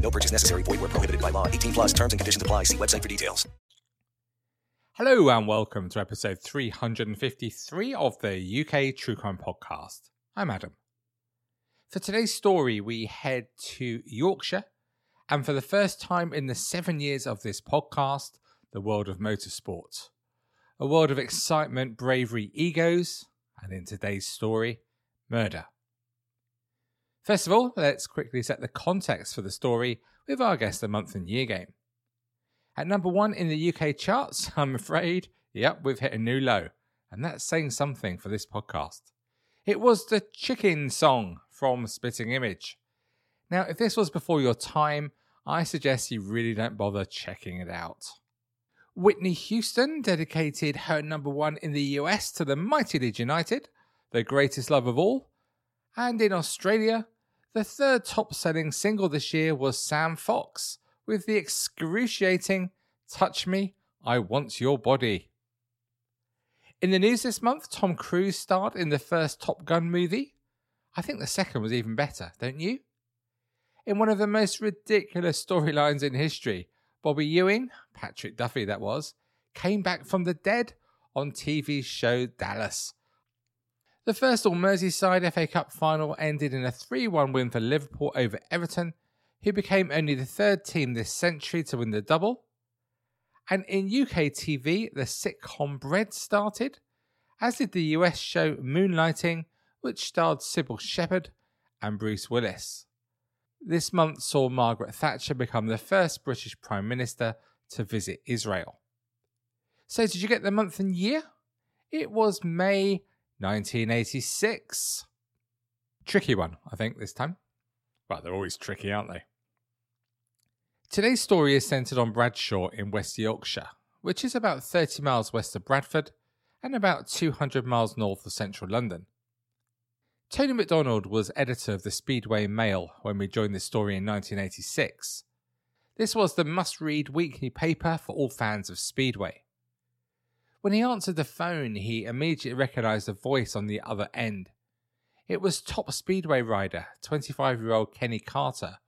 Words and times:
No 0.00 0.10
purchase 0.10 0.32
necessary. 0.32 0.62
Void 0.62 0.80
where 0.80 0.88
prohibited 0.88 1.20
by 1.20 1.30
law. 1.30 1.46
18 1.46 1.72
plus 1.72 1.92
terms 1.92 2.12
and 2.12 2.20
conditions 2.20 2.42
apply. 2.42 2.64
See 2.64 2.76
website 2.76 3.02
for 3.02 3.08
details. 3.08 3.46
Hello 4.94 5.30
and 5.30 5.46
welcome 5.46 5.88
to 5.90 6.00
episode 6.00 6.38
353 6.42 7.94
of 7.94 8.18
the 8.18 8.60
UK 8.60 8.94
True 8.94 9.16
Crime 9.16 9.38
Podcast. 9.38 10.10
I'm 10.36 10.50
Adam. 10.50 10.72
For 11.90 12.00
today's 12.00 12.34
story, 12.34 12.80
we 12.80 13.06
head 13.06 13.46
to 13.76 14.02
Yorkshire, 14.04 14.64
and 15.28 15.46
for 15.46 15.52
the 15.52 15.62
first 15.62 16.00
time 16.00 16.34
in 16.34 16.48
the 16.48 16.54
seven 16.54 17.00
years 17.00 17.26
of 17.26 17.42
this 17.42 17.60
podcast, 17.60 18.32
the 18.72 18.80
world 18.80 19.08
of 19.08 19.18
motorsport. 19.18 20.08
A 20.78 20.86
world 20.86 21.10
of 21.10 21.18
excitement, 21.18 21.96
bravery, 21.96 22.50
egos, 22.52 23.24
and 23.62 23.72
in 23.72 23.86
today's 23.86 24.26
story, 24.26 24.80
murder. 25.30 25.66
First 27.22 27.46
of 27.46 27.52
all, 27.52 27.72
let's 27.76 28.06
quickly 28.06 28.42
set 28.42 28.60
the 28.60 28.68
context 28.68 29.34
for 29.34 29.42
the 29.42 29.50
story 29.50 30.00
with 30.26 30.40
our 30.40 30.56
guest 30.56 30.80
the 30.80 30.88
month 30.88 31.14
and 31.14 31.28
year 31.28 31.44
game. 31.44 31.74
At 32.76 32.86
number 32.86 33.08
one 33.08 33.34
in 33.34 33.48
the 33.48 33.74
UK 33.74 33.96
charts, 33.96 34.50
I'm 34.56 34.74
afraid, 34.74 35.28
yep, 35.52 35.80
we've 35.82 35.98
hit 35.98 36.14
a 36.14 36.18
new 36.18 36.40
low, 36.40 36.68
and 37.10 37.24
that's 37.24 37.44
saying 37.44 37.70
something 37.70 38.16
for 38.16 38.28
this 38.28 38.46
podcast. 38.46 39.02
It 39.66 39.80
was 39.80 40.06
the 40.06 40.22
Chicken 40.32 40.88
Song 40.88 41.40
from 41.50 41.86
Spitting 41.86 42.32
Image. 42.32 42.78
Now, 43.50 43.62
if 43.62 43.76
this 43.76 43.96
was 43.96 44.08
before 44.08 44.40
your 44.40 44.54
time, 44.54 45.12
I 45.46 45.64
suggest 45.64 46.10
you 46.10 46.22
really 46.22 46.54
don't 46.54 46.78
bother 46.78 47.04
checking 47.04 47.60
it 47.60 47.68
out. 47.68 48.06
Whitney 48.94 49.32
Houston 49.32 50.00
dedicated 50.02 50.76
her 50.76 51.02
number 51.02 51.30
one 51.30 51.58
in 51.62 51.72
the 51.72 51.82
US 51.82 52.32
to 52.32 52.44
the 52.44 52.56
mighty 52.56 52.98
Leeds 52.98 53.18
United, 53.18 53.68
the 54.12 54.22
greatest 54.22 54.70
love 54.70 54.86
of 54.86 54.98
all, 54.98 55.30
and 55.96 56.20
in 56.20 56.32
Australia, 56.32 57.06
the 57.52 57.64
third 57.64 58.04
top 58.04 58.34
selling 58.34 58.72
single 58.72 59.08
this 59.08 59.34
year 59.34 59.54
was 59.54 59.78
Sam 59.78 60.16
Fox 60.16 60.78
with 61.06 61.26
the 61.26 61.36
excruciating 61.36 62.70
Touch 63.10 63.46
Me, 63.46 63.74
I 64.04 64.18
Want 64.20 64.60
Your 64.60 64.78
Body. 64.78 65.30
In 66.80 66.92
the 66.92 66.98
news 66.98 67.22
this 67.22 67.42
month, 67.42 67.70
Tom 67.70 67.94
Cruise 67.94 68.38
starred 68.38 68.76
in 68.76 68.88
the 68.88 68.98
first 68.98 69.42
Top 69.42 69.64
Gun 69.64 69.90
movie. 69.90 70.34
I 70.96 71.02
think 71.02 71.18
the 71.18 71.26
second 71.26 71.62
was 71.62 71.72
even 71.72 71.94
better, 71.94 72.32
don't 72.40 72.60
you? 72.60 72.78
In 73.84 73.98
one 73.98 74.08
of 74.08 74.18
the 74.18 74.26
most 74.26 74.60
ridiculous 74.60 75.44
storylines 75.44 76.02
in 76.02 76.14
history, 76.14 76.68
Bobby 77.02 77.26
Ewing, 77.26 77.70
Patrick 77.94 78.36
Duffy 78.36 78.64
that 78.64 78.80
was, 78.80 79.14
came 79.54 79.82
back 79.82 80.06
from 80.06 80.24
the 80.24 80.34
dead 80.34 80.74
on 81.14 81.32
TV 81.32 81.84
show 81.84 82.26
Dallas. 82.26 82.94
The 84.10 84.14
first 84.14 84.44
All 84.44 84.56
Merseyside 84.56 85.32
FA 85.32 85.46
Cup 85.46 85.70
final 85.70 86.16
ended 86.18 86.52
in 86.52 86.64
a 86.64 86.72
3 86.72 87.06
1 87.06 87.32
win 87.32 87.48
for 87.48 87.60
Liverpool 87.60 88.10
over 88.16 88.40
Everton, 88.50 88.94
who 89.44 89.52
became 89.52 89.92
only 89.92 90.16
the 90.16 90.24
third 90.24 90.64
team 90.64 90.94
this 90.94 91.12
century 91.12 91.62
to 91.62 91.76
win 91.76 91.92
the 91.92 92.02
double. 92.02 92.42
And 93.48 93.64
in 93.68 93.86
UK 93.86 94.32
TV, 94.32 94.92
the 94.92 95.02
sitcom 95.02 95.78
Bread 95.78 96.12
started, 96.12 96.80
as 97.40 97.58
did 97.58 97.70
the 97.70 97.84
US 97.98 98.18
show 98.18 98.56
Moonlighting, 98.56 99.44
which 99.80 100.04
starred 100.04 100.40
Cybill 100.40 100.80
Shepherd 100.80 101.30
and 101.80 101.96
Bruce 101.96 102.28
Willis. 102.28 102.86
This 103.60 103.92
month 103.92 104.24
saw 104.24 104.48
Margaret 104.48 104.92
Thatcher 104.92 105.34
become 105.34 105.68
the 105.68 105.78
first 105.78 106.24
British 106.24 106.60
Prime 106.60 106.88
Minister 106.88 107.36
to 107.68 107.84
visit 107.84 108.22
Israel. 108.26 108.80
So, 109.86 110.04
did 110.08 110.20
you 110.20 110.26
get 110.26 110.42
the 110.42 110.50
month 110.50 110.80
and 110.80 110.96
year? 110.96 111.22
It 111.92 112.10
was 112.10 112.42
May 112.42 113.04
1986. 113.40 115.06
Tricky 116.06 116.34
one, 116.34 116.56
I 116.70 116.76
think, 116.76 116.98
this 116.98 117.12
time. 117.12 117.36
But 118.08 118.22
they're 118.22 118.34
always 118.34 118.56
tricky, 118.56 118.92
aren't 118.92 119.10
they? 119.10 119.22
Today's 120.90 121.20
story 121.20 121.54
is 121.54 121.66
centred 121.66 121.98
on 121.98 122.12
Bradshaw 122.12 122.68
in 122.68 122.90
West 122.90 123.16
Yorkshire, 123.16 123.68
which 124.00 124.24
is 124.24 124.34
about 124.34 124.64
30 124.64 125.02
miles 125.02 125.32
west 125.32 125.54
of 125.54 125.64
Bradford 125.64 126.10
and 126.62 126.74
about 126.74 127.06
200 127.06 127.64
miles 127.64 127.96
north 127.96 128.26
of 128.26 128.32
central 128.32 128.70
London. 128.70 129.06
Tony 130.30 130.52
McDonald 130.52 131.06
was 131.06 131.30
editor 131.34 131.72
of 131.72 131.82
the 131.82 131.90
Speedway 131.90 132.46
Mail 132.46 132.90
when 133.02 133.18
we 133.18 133.26
joined 133.26 133.54
this 133.54 133.64
story 133.64 133.96
in 133.96 134.04
1986. 134.04 135.24
This 135.96 136.14
was 136.14 136.34
the 136.34 136.44
must 136.44 136.80
read 136.80 137.08
weekly 137.08 137.50
paper 137.50 137.98
for 138.04 138.14
all 138.14 138.30
fans 138.30 138.70
of 138.70 138.78
Speedway. 138.78 139.42
When 140.60 140.72
he 140.74 140.82
answered 140.82 141.16
the 141.16 141.24
phone, 141.24 141.74
he 141.74 142.04
immediately 142.04 142.52
recognised 142.52 143.08
a 143.08 143.14
voice 143.14 143.56
on 143.56 143.66
the 143.66 143.80
other 143.80 144.08
end. 144.12 144.50
It 145.26 145.40
was 145.40 145.62
top 145.62 145.92
Speedway 145.92 146.42
rider, 146.42 146.86
25 147.02 147.62
year 147.62 147.72
old 147.72 147.94
Kenny 147.94 148.18
Carter, 148.18 148.78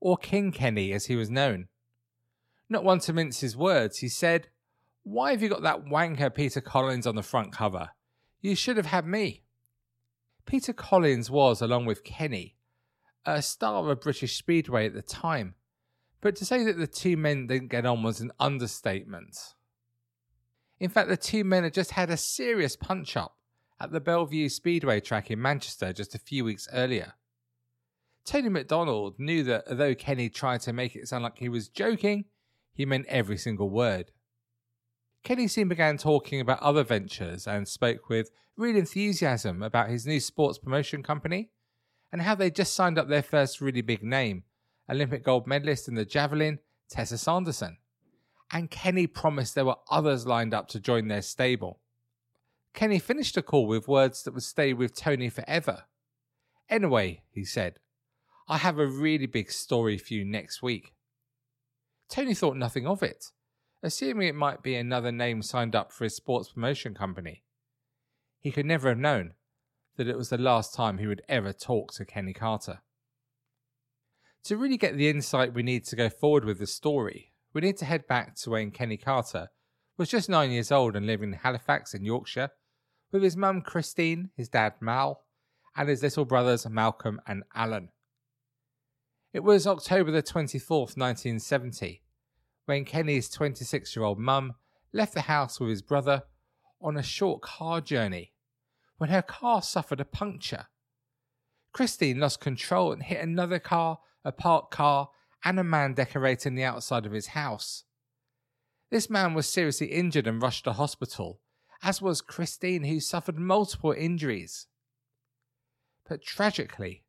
or 0.00 0.16
King 0.16 0.50
Kenny 0.50 0.92
as 0.92 1.06
he 1.06 1.16
was 1.16 1.28
known. 1.28 1.68
Not 2.68 2.84
one 2.84 3.00
to 3.00 3.12
mince 3.12 3.40
his 3.40 3.56
words, 3.56 3.98
he 3.98 4.08
said, 4.08 4.48
Why 5.02 5.32
have 5.32 5.42
you 5.42 5.48
got 5.48 5.62
that 5.62 5.84
wanker 5.84 6.34
Peter 6.34 6.60
Collins 6.60 7.06
on 7.06 7.16
the 7.16 7.22
front 7.22 7.52
cover? 7.52 7.90
You 8.40 8.54
should 8.54 8.78
have 8.78 8.86
had 8.86 9.06
me. 9.06 9.42
Peter 10.46 10.72
Collins 10.72 11.30
was, 11.30 11.60
along 11.60 11.84
with 11.84 12.04
Kenny, 12.04 12.56
a 13.26 13.42
star 13.42 13.90
of 13.90 14.00
British 14.00 14.38
Speedway 14.38 14.86
at 14.86 14.94
the 14.94 15.02
time, 15.02 15.54
but 16.22 16.34
to 16.36 16.44
say 16.44 16.64
that 16.64 16.78
the 16.78 16.86
two 16.86 17.16
men 17.16 17.46
didn't 17.46 17.68
get 17.68 17.84
on 17.84 18.02
was 18.02 18.20
an 18.20 18.32
understatement. 18.40 19.36
In 20.80 20.88
fact, 20.88 21.08
the 21.08 21.16
two 21.16 21.44
men 21.44 21.62
had 21.64 21.74
just 21.74 21.92
had 21.92 22.10
a 22.10 22.16
serious 22.16 22.74
punch 22.74 23.16
up 23.16 23.36
at 23.78 23.92
the 23.92 24.00
Belle 24.00 24.24
Vue 24.26 24.48
Speedway 24.48 25.00
track 25.00 25.30
in 25.30 25.40
Manchester 25.40 25.92
just 25.92 26.14
a 26.14 26.18
few 26.18 26.44
weeks 26.44 26.66
earlier. 26.72 27.14
Tony 28.24 28.48
McDonald 28.48 29.18
knew 29.18 29.42
that 29.44 29.64
although 29.68 29.94
Kenny 29.94 30.28
tried 30.28 30.60
to 30.62 30.72
make 30.72 30.96
it 30.96 31.08
sound 31.08 31.24
like 31.24 31.38
he 31.38 31.48
was 31.48 31.68
joking, 31.68 32.24
he 32.72 32.86
meant 32.86 33.06
every 33.08 33.36
single 33.36 33.68
word. 33.68 34.10
Kenny 35.22 35.48
soon 35.48 35.68
began 35.68 35.98
talking 35.98 36.40
about 36.40 36.62
other 36.62 36.82
ventures 36.82 37.46
and 37.46 37.68
spoke 37.68 38.08
with 38.08 38.30
real 38.56 38.76
enthusiasm 38.76 39.62
about 39.62 39.90
his 39.90 40.06
new 40.06 40.20
sports 40.20 40.58
promotion 40.58 41.02
company 41.02 41.50
and 42.12 42.22
how 42.22 42.34
they 42.34 42.50
just 42.50 42.74
signed 42.74 42.98
up 42.98 43.08
their 43.08 43.22
first 43.22 43.60
really 43.60 43.82
big 43.82 44.02
name, 44.02 44.44
Olympic 44.88 45.24
gold 45.24 45.46
medalist 45.46 45.88
in 45.88 45.94
the 45.94 46.06
javelin, 46.06 46.58
Tessa 46.88 47.18
Sanderson. 47.18 47.78
And 48.52 48.70
Kenny 48.70 49.06
promised 49.06 49.54
there 49.54 49.64
were 49.64 49.76
others 49.90 50.26
lined 50.26 50.52
up 50.52 50.68
to 50.68 50.80
join 50.80 51.08
their 51.08 51.22
stable. 51.22 51.80
Kenny 52.74 52.98
finished 52.98 53.34
the 53.34 53.42
call 53.42 53.66
with 53.66 53.88
words 53.88 54.22
that 54.22 54.34
would 54.34 54.42
stay 54.42 54.72
with 54.72 54.94
Tony 54.94 55.28
forever. 55.28 55.84
Anyway, 56.68 57.22
he 57.30 57.44
said, 57.44 57.78
I 58.48 58.58
have 58.58 58.78
a 58.78 58.86
really 58.86 59.26
big 59.26 59.50
story 59.50 59.98
for 59.98 60.14
you 60.14 60.24
next 60.24 60.62
week. 60.62 60.92
Tony 62.08 62.34
thought 62.34 62.56
nothing 62.56 62.86
of 62.86 63.02
it, 63.02 63.26
assuming 63.82 64.28
it 64.28 64.34
might 64.34 64.62
be 64.62 64.74
another 64.74 65.12
name 65.12 65.42
signed 65.42 65.76
up 65.76 65.92
for 65.92 66.04
his 66.04 66.16
sports 66.16 66.52
promotion 66.52 66.94
company. 66.94 67.44
He 68.40 68.50
could 68.50 68.66
never 68.66 68.88
have 68.88 68.98
known 68.98 69.34
that 69.96 70.08
it 70.08 70.16
was 70.16 70.30
the 70.30 70.38
last 70.38 70.74
time 70.74 70.98
he 70.98 71.06
would 71.06 71.22
ever 71.28 71.52
talk 71.52 71.92
to 71.92 72.04
Kenny 72.04 72.32
Carter. 72.32 72.80
To 74.44 74.56
really 74.56 74.78
get 74.78 74.96
the 74.96 75.08
insight 75.08 75.54
we 75.54 75.62
need 75.62 75.84
to 75.86 75.96
go 75.96 76.08
forward 76.08 76.44
with 76.44 76.58
the 76.58 76.66
story, 76.66 77.29
we 77.52 77.60
need 77.60 77.76
to 77.78 77.84
head 77.84 78.06
back 78.06 78.36
to 78.36 78.50
when 78.50 78.70
Kenny 78.70 78.96
Carter 78.96 79.48
was 79.96 80.08
just 80.08 80.28
nine 80.28 80.50
years 80.50 80.70
old 80.72 80.96
and 80.96 81.06
living 81.06 81.32
in 81.32 81.38
Halifax 81.38 81.94
in 81.94 82.04
Yorkshire 82.04 82.50
with 83.12 83.22
his 83.22 83.36
mum 83.36 83.60
Christine, 83.60 84.30
his 84.36 84.48
dad 84.48 84.74
Mal, 84.80 85.24
and 85.76 85.88
his 85.88 86.02
little 86.02 86.24
brothers 86.24 86.68
Malcolm 86.68 87.20
and 87.26 87.42
Alan. 87.54 87.90
It 89.32 89.44
was 89.44 89.66
October 89.66 90.10
the 90.10 90.22
24th, 90.22 90.96
1970, 90.96 92.02
when 92.66 92.84
Kenny's 92.84 93.28
26 93.28 93.94
year 93.94 94.04
old 94.04 94.18
mum 94.18 94.54
left 94.92 95.14
the 95.14 95.22
house 95.22 95.60
with 95.60 95.70
his 95.70 95.82
brother 95.82 96.22
on 96.80 96.96
a 96.96 97.02
short 97.02 97.42
car 97.42 97.80
journey 97.80 98.32
when 98.98 99.10
her 99.10 99.22
car 99.22 99.62
suffered 99.62 100.00
a 100.00 100.04
puncture. 100.04 100.66
Christine 101.72 102.20
lost 102.20 102.40
control 102.40 102.92
and 102.92 103.02
hit 103.02 103.20
another 103.20 103.58
car, 103.58 103.98
a 104.24 104.32
parked 104.32 104.72
car, 104.72 105.10
and 105.44 105.58
a 105.58 105.64
man 105.64 105.94
decorating 105.94 106.54
the 106.54 106.64
outside 106.64 107.06
of 107.06 107.12
his 107.12 107.28
house. 107.28 107.84
This 108.90 109.08
man 109.08 109.34
was 109.34 109.48
seriously 109.48 109.88
injured 109.88 110.26
and 110.26 110.42
rushed 110.42 110.64
to 110.64 110.72
hospital, 110.72 111.40
as 111.82 112.02
was 112.02 112.20
Christine, 112.20 112.84
who 112.84 113.00
suffered 113.00 113.38
multiple 113.38 113.92
injuries. 113.92 114.66
But 116.08 116.22
tragically, 116.22 117.04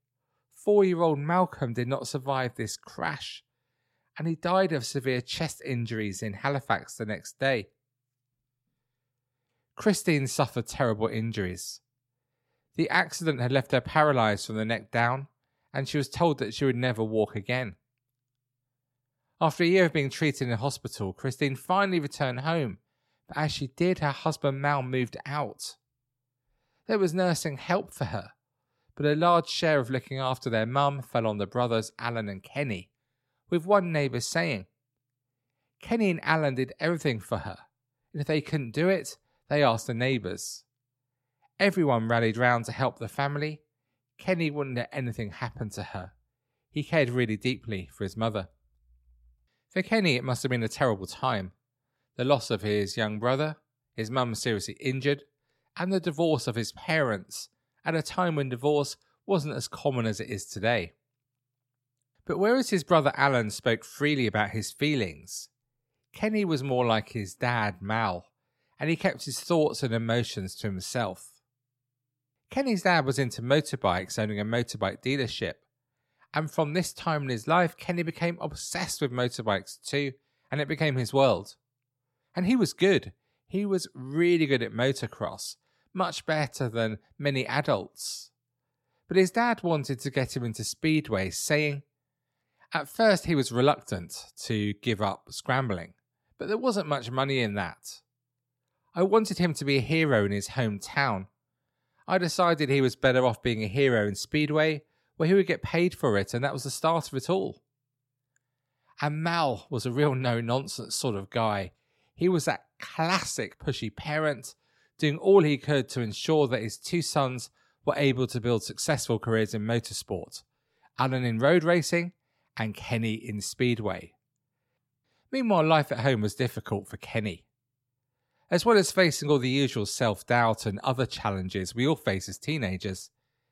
four 0.53 0.85
year 0.85 1.01
old 1.01 1.19
Malcolm 1.19 1.73
did 1.73 1.87
not 1.87 2.07
survive 2.07 2.55
this 2.55 2.77
crash, 2.77 3.43
and 4.17 4.27
he 4.27 4.35
died 4.35 4.71
of 4.71 4.85
severe 4.85 5.21
chest 5.21 5.61
injuries 5.65 6.21
in 6.21 6.33
Halifax 6.33 6.95
the 6.95 7.05
next 7.05 7.39
day. 7.39 7.69
Christine 9.75 10.27
suffered 10.27 10.67
terrible 10.67 11.07
injuries. 11.07 11.81
The 12.75 12.89
accident 12.89 13.41
had 13.41 13.51
left 13.51 13.71
her 13.71 13.81
paralyzed 13.81 14.45
from 14.45 14.55
the 14.55 14.65
neck 14.65 14.91
down, 14.91 15.27
and 15.73 15.89
she 15.89 15.97
was 15.97 16.09
told 16.09 16.37
that 16.39 16.53
she 16.53 16.65
would 16.65 16.75
never 16.75 17.03
walk 17.03 17.35
again. 17.35 17.75
After 19.43 19.63
a 19.63 19.67
year 19.67 19.85
of 19.85 19.93
being 19.93 20.11
treated 20.11 20.47
in 20.47 20.57
hospital, 20.59 21.13
Christine 21.13 21.55
finally 21.55 21.99
returned 21.99 22.41
home, 22.41 22.77
but 23.27 23.37
as 23.37 23.51
she 23.51 23.67
did, 23.75 23.97
her 23.97 24.11
husband 24.11 24.61
Mal 24.61 24.83
moved 24.83 25.17
out. 25.25 25.77
There 26.85 26.99
was 26.99 27.15
nursing 27.15 27.57
help 27.57 27.91
for 27.91 28.05
her, 28.05 28.33
but 28.95 29.07
a 29.07 29.15
large 29.15 29.49
share 29.49 29.79
of 29.79 29.89
looking 29.89 30.19
after 30.19 30.47
their 30.47 30.67
mum 30.67 31.01
fell 31.01 31.25
on 31.25 31.39
the 31.39 31.47
brothers 31.47 31.91
Alan 31.97 32.29
and 32.29 32.43
Kenny, 32.43 32.91
with 33.49 33.65
one 33.65 33.91
neighbour 33.91 34.19
saying, 34.19 34.67
Kenny 35.81 36.11
and 36.11 36.23
Alan 36.23 36.53
did 36.53 36.73
everything 36.79 37.19
for 37.19 37.39
her, 37.39 37.57
and 38.13 38.21
if 38.21 38.27
they 38.27 38.41
couldn't 38.41 38.75
do 38.75 38.89
it, 38.89 39.17
they 39.49 39.63
asked 39.63 39.87
the 39.87 39.95
neighbours. 39.95 40.65
Everyone 41.59 42.07
rallied 42.07 42.37
round 42.37 42.65
to 42.65 42.71
help 42.71 42.99
the 42.99 43.07
family. 43.07 43.61
Kenny 44.19 44.51
wouldn't 44.51 44.75
let 44.75 44.89
anything 44.91 45.31
happen 45.31 45.71
to 45.71 45.81
her. 45.81 46.11
He 46.69 46.83
cared 46.83 47.09
really 47.09 47.37
deeply 47.37 47.89
for 47.91 48.03
his 48.03 48.15
mother. 48.15 48.49
For 49.71 49.81
Kenny, 49.81 50.17
it 50.17 50.25
must 50.25 50.43
have 50.43 50.49
been 50.49 50.63
a 50.63 50.67
terrible 50.67 51.07
time. 51.07 51.53
The 52.17 52.25
loss 52.25 52.51
of 52.51 52.61
his 52.61 52.97
young 52.97 53.19
brother, 53.19 53.55
his 53.95 54.11
mum 54.11 54.35
seriously 54.35 54.75
injured, 54.81 55.23
and 55.77 55.93
the 55.93 56.01
divorce 56.01 56.45
of 56.45 56.55
his 56.55 56.73
parents 56.73 57.47
at 57.85 57.95
a 57.95 58.01
time 58.01 58.35
when 58.35 58.49
divorce 58.49 58.97
wasn't 59.25 59.55
as 59.55 59.69
common 59.69 60.05
as 60.05 60.19
it 60.19 60.29
is 60.29 60.45
today. 60.45 60.93
But 62.25 62.37
whereas 62.37 62.69
his 62.69 62.83
brother 62.83 63.13
Alan 63.15 63.49
spoke 63.49 63.85
freely 63.85 64.27
about 64.27 64.49
his 64.49 64.71
feelings, 64.71 65.47
Kenny 66.13 66.43
was 66.43 66.61
more 66.61 66.85
like 66.85 67.09
his 67.09 67.33
dad, 67.33 67.81
Mal, 67.81 68.25
and 68.77 68.89
he 68.89 68.97
kept 68.97 69.23
his 69.23 69.39
thoughts 69.39 69.83
and 69.83 69.93
emotions 69.93 70.53
to 70.55 70.67
himself. 70.67 71.41
Kenny's 72.49 72.83
dad 72.83 73.05
was 73.05 73.17
into 73.17 73.41
motorbikes, 73.41 74.19
owning 74.19 74.39
a 74.39 74.45
motorbike 74.45 75.01
dealership, 75.01 75.53
and 76.33 76.49
from 76.49 76.73
this 76.73 76.93
time 76.93 77.23
in 77.23 77.29
his 77.29 77.47
life, 77.47 77.75
Kenny 77.77 78.03
became 78.03 78.37
obsessed 78.41 79.01
with 79.01 79.11
motorbikes 79.11 79.77
too, 79.81 80.13
and 80.51 80.61
it 80.61 80.67
became 80.67 80.95
his 80.95 81.13
world. 81.13 81.55
And 82.35 82.45
he 82.45 82.55
was 82.55 82.73
good. 82.73 83.11
He 83.47 83.65
was 83.65 83.87
really 83.93 84.45
good 84.45 84.63
at 84.63 84.71
motocross, 84.71 85.57
much 85.93 86.25
better 86.25 86.69
than 86.69 86.99
many 87.19 87.45
adults. 87.45 88.31
But 89.09 89.17
his 89.17 89.31
dad 89.31 89.61
wanted 89.61 89.99
to 89.99 90.09
get 90.09 90.35
him 90.37 90.45
into 90.45 90.63
speedway, 90.63 91.31
saying, 91.31 91.83
at 92.73 92.87
first 92.87 93.25
he 93.25 93.35
was 93.35 93.51
reluctant 93.51 94.27
to 94.43 94.73
give 94.75 95.01
up 95.01 95.25
scrambling, 95.29 95.93
but 96.37 96.47
there 96.47 96.57
wasn't 96.57 96.87
much 96.87 97.11
money 97.11 97.41
in 97.41 97.55
that. 97.55 98.01
I 98.95 99.03
wanted 99.03 99.37
him 99.37 99.53
to 99.55 99.65
be 99.65 99.77
a 99.77 99.81
hero 99.81 100.25
in 100.25 100.31
his 100.31 100.49
hometown. 100.49 101.27
I 102.07 102.17
decided 102.17 102.69
he 102.69 102.81
was 102.81 102.95
better 102.95 103.25
off 103.25 103.43
being 103.43 103.63
a 103.63 103.67
hero 103.67 104.07
in 104.07 104.15
Speedway, 104.15 104.83
where 105.21 105.27
he 105.27 105.35
would 105.35 105.45
get 105.45 105.61
paid 105.61 105.93
for 105.93 106.17
it, 106.17 106.33
and 106.33 106.43
that 106.43 106.51
was 106.51 106.63
the 106.63 106.71
start 106.71 107.07
of 107.07 107.13
it 107.13 107.29
all. 107.29 107.61
And 108.99 109.21
Mal 109.21 109.67
was 109.69 109.85
a 109.85 109.91
real 109.91 110.15
no 110.15 110.41
nonsense 110.41 110.95
sort 110.95 111.13
of 111.13 111.29
guy. 111.29 111.73
He 112.15 112.27
was 112.27 112.45
that 112.45 112.65
classic 112.79 113.59
pushy 113.59 113.95
parent, 113.95 114.55
doing 114.97 115.19
all 115.19 115.43
he 115.43 115.59
could 115.59 115.87
to 115.89 116.01
ensure 116.01 116.47
that 116.47 116.63
his 116.63 116.75
two 116.75 117.03
sons 117.03 117.51
were 117.85 117.93
able 117.97 118.25
to 118.25 118.41
build 118.41 118.63
successful 118.63 119.19
careers 119.19 119.53
in 119.53 119.61
motorsport 119.61 120.41
Alan 120.97 121.23
in 121.23 121.37
road 121.37 121.63
racing 121.63 122.13
and 122.57 122.73
Kenny 122.73 123.13
in 123.13 123.41
Speedway. 123.41 124.13
Meanwhile, 125.31 125.67
life 125.67 125.91
at 125.91 125.99
home 125.99 126.21
was 126.21 126.33
difficult 126.33 126.87
for 126.87 126.97
Kenny. 126.97 127.45
As 128.49 128.65
well 128.65 128.75
as 128.75 128.91
facing 128.91 129.29
all 129.29 129.37
the 129.37 129.49
usual 129.49 129.85
self 129.85 130.25
doubt 130.25 130.65
and 130.65 130.79
other 130.79 131.05
challenges 131.05 131.75
we 131.75 131.85
all 131.85 131.95
face 131.95 132.27
as 132.27 132.39
teenagers, 132.39 133.11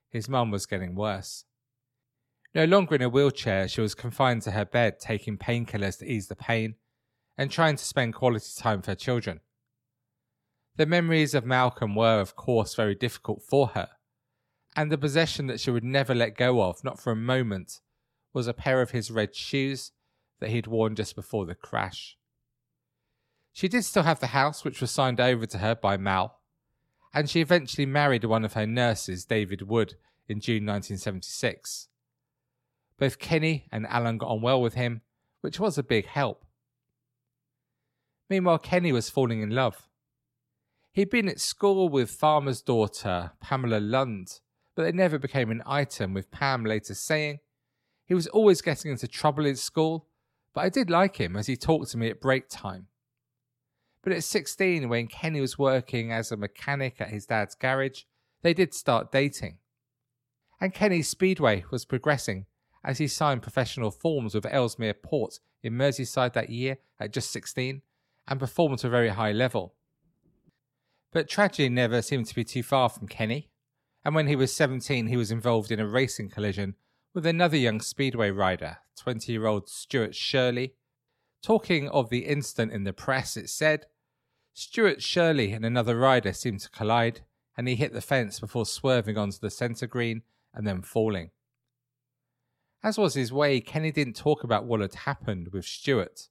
his 0.09 0.27
mum 0.27 0.49
was 0.49 0.65
getting 0.65 0.95
worse. 0.95 1.45
No 2.55 2.65
longer 2.65 2.95
in 2.95 3.01
a 3.01 3.09
wheelchair, 3.09 3.67
she 3.67 3.81
was 3.81 3.93
confined 3.93 4.41
to 4.43 4.51
her 4.51 4.65
bed, 4.65 4.99
taking 4.99 5.37
painkillers 5.37 5.99
to 5.99 6.11
ease 6.11 6.27
the 6.27 6.35
pain 6.35 6.75
and 7.37 7.51
trying 7.51 7.75
to 7.75 7.85
spend 7.85 8.15
quality 8.15 8.51
time 8.57 8.79
with 8.79 8.87
her 8.87 8.95
children. 8.95 9.39
The 10.75 10.85
memories 10.85 11.33
of 11.35 11.45
Malcolm 11.45 11.93
were, 11.93 12.19
of 12.19 12.35
course, 12.35 12.73
very 12.73 12.95
difficult 12.95 13.43
for 13.43 13.67
her, 13.69 13.89
and 14.75 14.91
the 14.91 14.97
possession 14.97 15.47
that 15.47 15.59
she 15.59 15.71
would 15.71 15.83
never 15.83 16.15
let 16.15 16.37
go 16.37 16.61
of, 16.61 16.83
not 16.83 16.99
for 16.99 17.11
a 17.11 17.15
moment, 17.15 17.81
was 18.33 18.47
a 18.47 18.53
pair 18.53 18.81
of 18.81 18.91
his 18.91 19.11
red 19.11 19.35
shoes 19.35 19.91
that 20.39 20.49
he'd 20.49 20.67
worn 20.67 20.95
just 20.95 21.15
before 21.15 21.45
the 21.45 21.55
crash. 21.55 22.17
She 23.53 23.67
did 23.67 23.83
still 23.83 24.03
have 24.03 24.21
the 24.21 24.27
house, 24.27 24.63
which 24.63 24.81
was 24.81 24.91
signed 24.91 25.19
over 25.19 25.45
to 25.45 25.57
her 25.59 25.75
by 25.75 25.97
Mal, 25.97 26.39
and 27.13 27.29
she 27.29 27.41
eventually 27.41 27.85
married 27.85 28.23
one 28.23 28.45
of 28.45 28.53
her 28.53 28.65
nurses, 28.67 29.25
David 29.25 29.63
Wood, 29.63 29.95
in 30.27 30.39
June 30.39 30.65
1976. 30.65 31.89
Both 32.99 33.17
Kenny 33.17 33.65
and 33.71 33.87
Alan 33.87 34.17
got 34.17 34.29
on 34.29 34.41
well 34.41 34.61
with 34.61 34.73
him, 34.73 35.01
which 35.39 35.59
was 35.59 35.77
a 35.77 35.83
big 35.83 36.05
help. 36.05 36.45
Meanwhile, 38.29 38.59
Kenny 38.59 38.91
was 38.91 39.09
falling 39.09 39.41
in 39.41 39.51
love. 39.51 39.87
He'd 40.91 41.09
been 41.09 41.29
at 41.29 41.39
school 41.39 41.87
with 41.87 42.11
farmer's 42.11 42.61
daughter, 42.61 43.31
Pamela 43.39 43.79
Lund, 43.79 44.41
but 44.75 44.83
they 44.83 44.91
never 44.91 45.17
became 45.17 45.49
an 45.49 45.63
item, 45.65 46.13
with 46.13 46.29
Pam 46.29 46.65
later 46.65 46.93
saying, 46.93 47.39
He 48.05 48.13
was 48.13 48.27
always 48.27 48.61
getting 48.61 48.91
into 48.91 49.07
trouble 49.07 49.45
in 49.45 49.55
school, 49.55 50.07
but 50.53 50.61
I 50.61 50.69
did 50.69 50.89
like 50.89 51.17
him 51.17 51.37
as 51.37 51.47
he 51.47 51.55
talked 51.55 51.89
to 51.91 51.97
me 51.97 52.09
at 52.09 52.21
break 52.21 52.49
time. 52.49 52.87
But 54.03 54.13
at 54.13 54.23
16, 54.23 54.89
when 54.89 55.07
Kenny 55.07 55.39
was 55.39 55.57
working 55.57 56.11
as 56.11 56.31
a 56.31 56.37
mechanic 56.37 56.99
at 56.99 57.09
his 57.09 57.25
dad's 57.25 57.55
garage, 57.55 58.03
they 58.41 58.53
did 58.53 58.73
start 58.73 59.11
dating. 59.11 59.57
And 60.59 60.73
Kenny's 60.73 61.07
Speedway 61.07 61.63
was 61.71 61.85
progressing 61.85 62.45
as 62.83 62.97
he 62.97 63.07
signed 63.07 63.41
professional 63.41 63.91
forms 63.91 64.33
with 64.33 64.45
Ellesmere 64.45 64.93
Port 64.93 65.39
in 65.63 65.73
Merseyside 65.73 66.33
that 66.33 66.49
year 66.49 66.77
at 66.99 67.13
just 67.13 67.31
16 67.31 67.81
and 68.27 68.39
performed 68.39 68.79
to 68.79 68.87
a 68.87 68.91
very 68.91 69.09
high 69.09 69.31
level. 69.31 69.75
But 71.11 71.27
tragedy 71.27 71.69
never 71.69 72.01
seemed 72.01 72.27
to 72.27 72.35
be 72.35 72.43
too 72.43 72.63
far 72.63 72.89
from 72.89 73.07
Kenny, 73.07 73.49
and 74.05 74.13
when 74.15 74.27
he 74.27 74.35
was 74.35 74.53
17, 74.53 75.07
he 75.07 75.17
was 75.17 75.31
involved 75.31 75.71
in 75.71 75.79
a 75.79 75.87
racing 75.87 76.29
collision 76.29 76.75
with 77.13 77.25
another 77.25 77.57
young 77.57 77.81
Speedway 77.81 78.29
rider, 78.29 78.77
20 78.97 79.31
year 79.31 79.47
old 79.47 79.67
Stuart 79.67 80.15
Shirley, 80.15 80.75
Talking 81.41 81.87
of 81.89 82.09
the 82.09 82.25
incident 82.25 82.73
in 82.73 82.83
the 82.83 82.93
press, 82.93 83.37
it 83.37 83.49
said 83.49 83.85
Stuart 84.53 85.01
Shirley 85.01 85.53
and 85.53 85.63
another 85.63 85.97
rider 85.97 86.33
seemed 86.33 86.59
to 86.61 86.69
collide, 86.69 87.21
and 87.57 87.67
he 87.67 87.75
hit 87.75 87.93
the 87.93 88.01
fence 88.01 88.39
before 88.39 88.65
swerving 88.65 89.17
onto 89.17 89.37
the 89.39 89.49
centre 89.49 89.87
green 89.87 90.23
and 90.53 90.67
then 90.67 90.81
falling. 90.81 91.31
As 92.81 92.97
was 92.97 93.13
his 93.13 93.33
way, 93.33 93.59
Kenny 93.59 93.91
didn't 93.91 94.15
talk 94.15 94.43
about 94.43 94.65
what 94.65 94.79
had 94.79 94.95
happened 94.95 95.49
with 95.51 95.65
Stuart, 95.65 96.29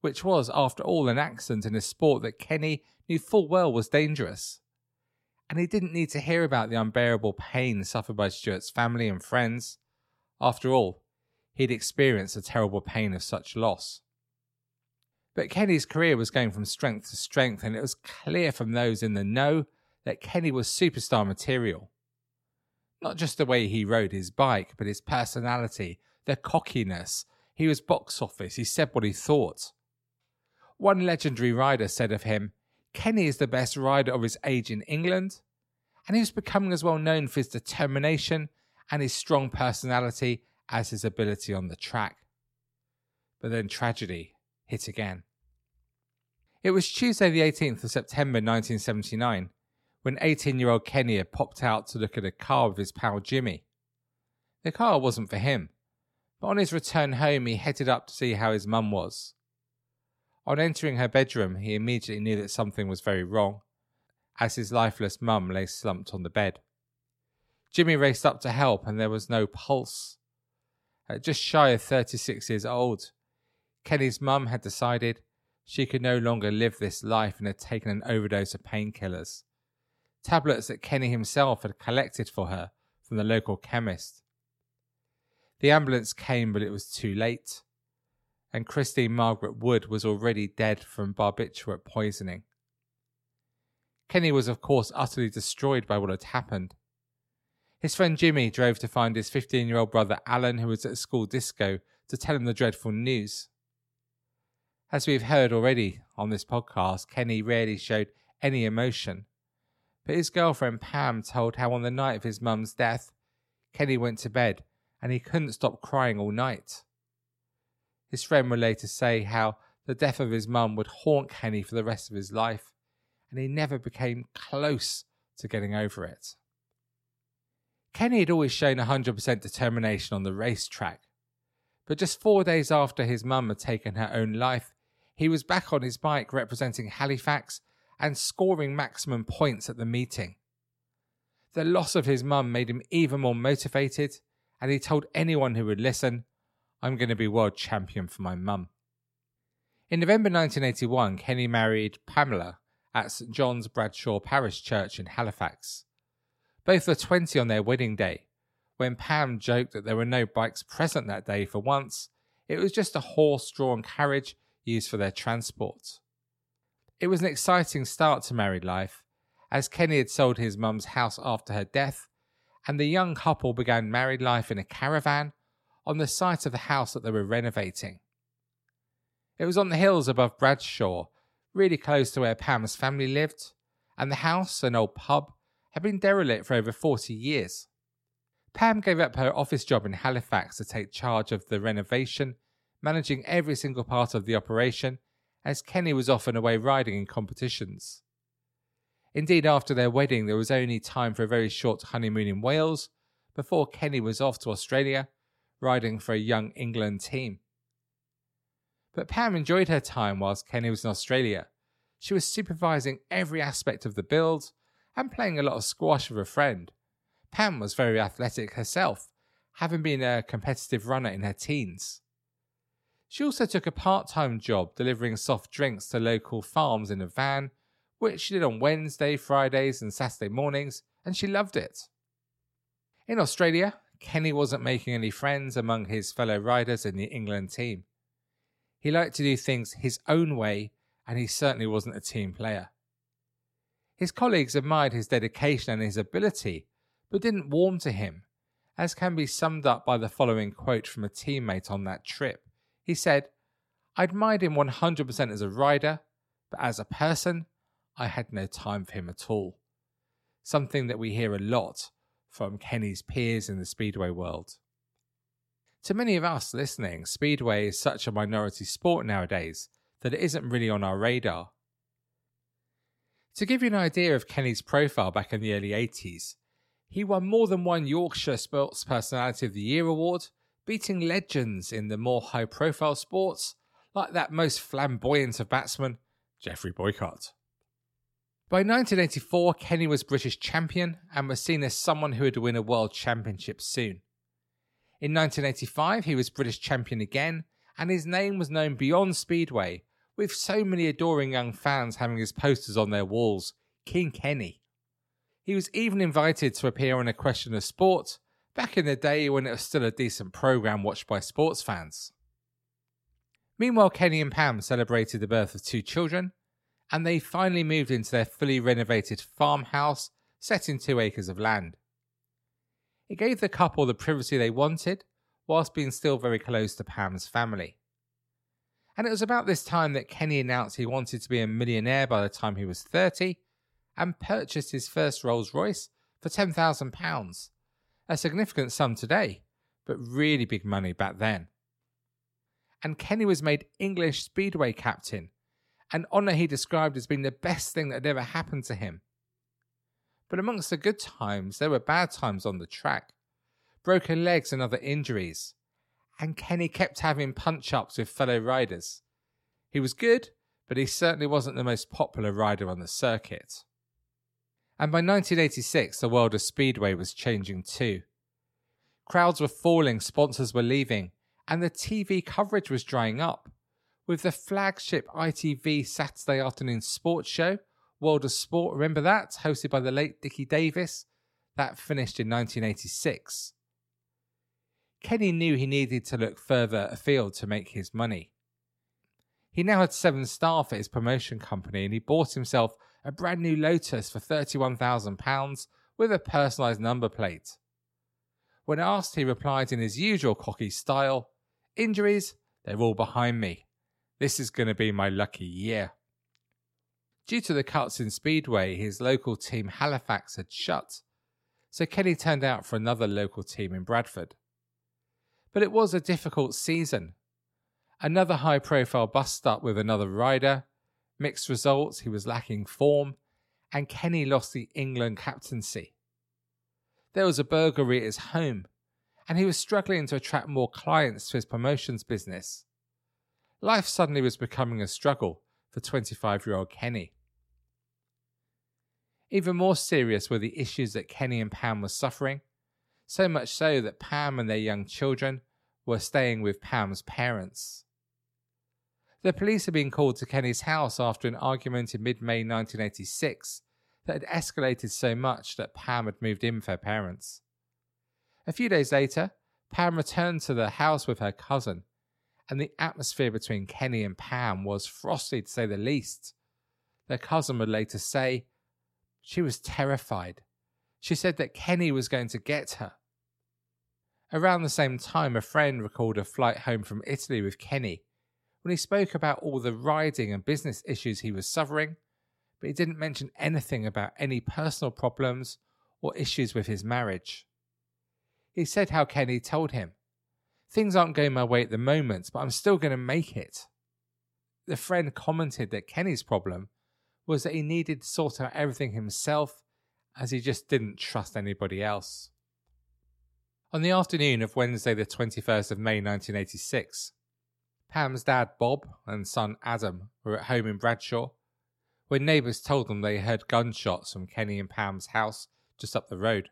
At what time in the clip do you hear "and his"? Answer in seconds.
38.90-39.12, 245.74-245.96, 297.76-298.06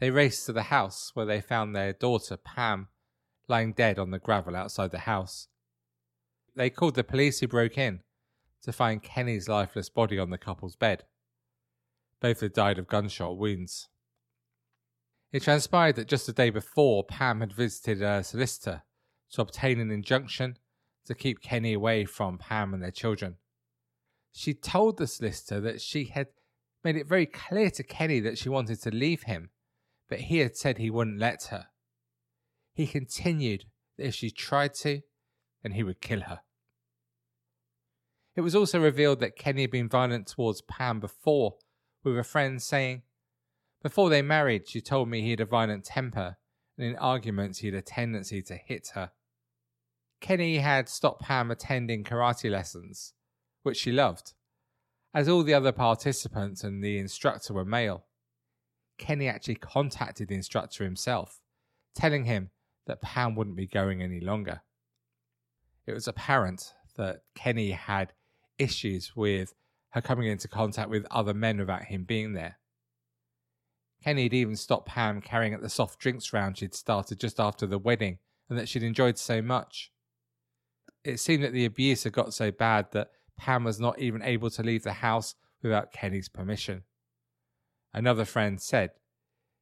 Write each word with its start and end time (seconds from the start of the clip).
They 0.00 0.10
raced 0.10 0.46
to 0.46 0.54
the 0.54 0.64
house 0.64 1.10
where 1.12 1.26
they 1.26 1.42
found 1.42 1.76
their 1.76 1.92
daughter 1.92 2.38
Pam 2.38 2.88
lying 3.46 3.74
dead 3.74 3.98
on 3.98 4.10
the 4.10 4.18
gravel 4.18 4.56
outside 4.56 4.90
the 4.90 5.00
house. 5.00 5.48
They 6.54 6.70
called 6.70 6.94
the 6.94 7.04
police 7.04 7.40
who 7.40 7.46
broke 7.46 7.76
in 7.76 8.00
to 8.62 8.72
find 8.72 9.02
Kenny's 9.02 9.50
lifeless 9.50 9.90
body 9.90 10.18
on 10.18 10.30
the 10.30 10.38
couple's 10.38 10.76
bed. 10.76 11.04
Both 12.22 12.40
had 12.40 12.54
died 12.54 12.78
of 12.78 12.88
gunshot 12.88 13.36
wounds. 13.36 13.90
It 15.30 15.42
transpired 15.42 15.96
that 15.96 16.08
just 16.08 16.26
the 16.26 16.32
day 16.32 16.48
before, 16.48 17.04
Pam 17.04 17.40
had 17.40 17.52
visited 17.52 18.00
a 18.00 18.24
solicitor 18.24 18.82
to 19.32 19.42
obtain 19.42 19.80
an 19.80 19.90
injunction 19.90 20.58
to 21.06 21.14
keep 21.14 21.40
Kenny 21.40 21.72
away 21.72 22.04
from 22.04 22.38
Pam 22.38 22.74
and 22.74 22.82
their 22.82 22.90
children. 22.90 23.36
She 24.32 24.54
told 24.54 24.98
the 24.98 25.06
solicitor 25.06 25.60
that 25.60 25.80
she 25.80 26.06
had 26.06 26.28
made 26.84 26.96
it 26.96 27.08
very 27.08 27.26
clear 27.26 27.70
to 27.70 27.82
Kenny 27.82 28.20
that 28.20 28.38
she 28.38 28.48
wanted 28.48 28.80
to 28.82 28.90
leave 28.90 29.22
him, 29.22 29.50
but 30.08 30.20
he 30.20 30.38
had 30.38 30.56
said 30.56 30.78
he 30.78 30.90
wouldn't 30.90 31.18
let 31.18 31.44
her. 31.44 31.66
He 32.74 32.86
continued 32.86 33.64
that 33.96 34.08
if 34.08 34.14
she 34.14 34.30
tried 34.30 34.74
to, 34.74 35.00
then 35.62 35.72
he 35.72 35.82
would 35.82 36.00
kill 36.00 36.20
her. 36.20 36.40
It 38.36 38.42
was 38.42 38.54
also 38.54 38.78
revealed 38.78 39.20
that 39.20 39.36
Kenny 39.36 39.62
had 39.62 39.70
been 39.70 39.88
violent 39.88 40.26
towards 40.26 40.60
Pam 40.60 41.00
before, 41.00 41.54
with 42.04 42.18
a 42.18 42.22
friend 42.22 42.62
saying, 42.62 43.02
Before 43.82 44.10
they 44.10 44.20
married, 44.20 44.68
she 44.68 44.82
told 44.82 45.08
me 45.08 45.22
he 45.22 45.30
had 45.30 45.40
a 45.40 45.46
violent 45.46 45.86
temper, 45.86 46.36
and 46.76 46.86
in 46.86 46.96
arguments 46.96 47.58
he 47.58 47.68
had 47.68 47.76
a 47.76 47.82
tendency 47.82 48.42
to 48.42 48.54
hit 48.56 48.90
her. 48.94 49.10
Kenny 50.20 50.58
had 50.58 50.88
stopped 50.88 51.22
Pam 51.22 51.50
attending 51.50 52.04
karate 52.04 52.50
lessons 52.50 53.12
which 53.62 53.76
she 53.76 53.92
loved, 53.92 54.32
as 55.12 55.28
all 55.28 55.42
the 55.42 55.54
other 55.54 55.72
participants 55.72 56.62
and 56.62 56.82
the 56.82 56.98
instructor 56.98 57.52
were 57.52 57.64
male. 57.64 58.04
Kenny 58.98 59.28
actually 59.28 59.56
contacted 59.56 60.28
the 60.28 60.34
instructor 60.34 60.84
himself, 60.84 61.40
telling 61.94 62.24
him 62.24 62.50
that 62.86 63.02
Pam 63.02 63.34
wouldn't 63.34 63.56
be 63.56 63.66
going 63.66 64.02
any 64.02 64.20
longer. 64.20 64.62
It 65.86 65.92
was 65.92 66.08
apparent 66.08 66.74
that 66.96 67.22
Kenny 67.34 67.72
had 67.72 68.12
issues 68.58 69.14
with 69.14 69.54
her 69.90 70.00
coming 70.00 70.28
into 70.28 70.48
contact 70.48 70.90
with 70.90 71.06
other 71.10 71.34
men 71.34 71.58
without 71.58 71.84
him 71.84 72.04
being 72.04 72.32
there. 72.32 72.58
Kenny 74.06 74.22
had 74.22 74.34
even 74.34 74.54
stopped 74.54 74.86
Pam 74.86 75.20
carrying 75.20 75.52
at 75.52 75.60
the 75.60 75.68
soft 75.68 75.98
drinks 75.98 76.32
round 76.32 76.56
she'd 76.56 76.74
started 76.74 77.18
just 77.18 77.40
after 77.40 77.66
the 77.66 77.76
wedding 77.76 78.18
and 78.48 78.56
that 78.56 78.68
she'd 78.68 78.84
enjoyed 78.84 79.18
so 79.18 79.42
much. 79.42 79.90
It 81.02 81.18
seemed 81.18 81.42
that 81.42 81.52
the 81.52 81.64
abuse 81.64 82.04
had 82.04 82.12
got 82.12 82.32
so 82.32 82.52
bad 82.52 82.92
that 82.92 83.10
Pam 83.36 83.64
was 83.64 83.80
not 83.80 83.98
even 83.98 84.22
able 84.22 84.48
to 84.50 84.62
leave 84.62 84.84
the 84.84 84.92
house 84.92 85.34
without 85.60 85.90
Kenny's 85.90 86.28
permission. 86.28 86.84
Another 87.92 88.24
friend 88.24 88.62
said 88.62 88.90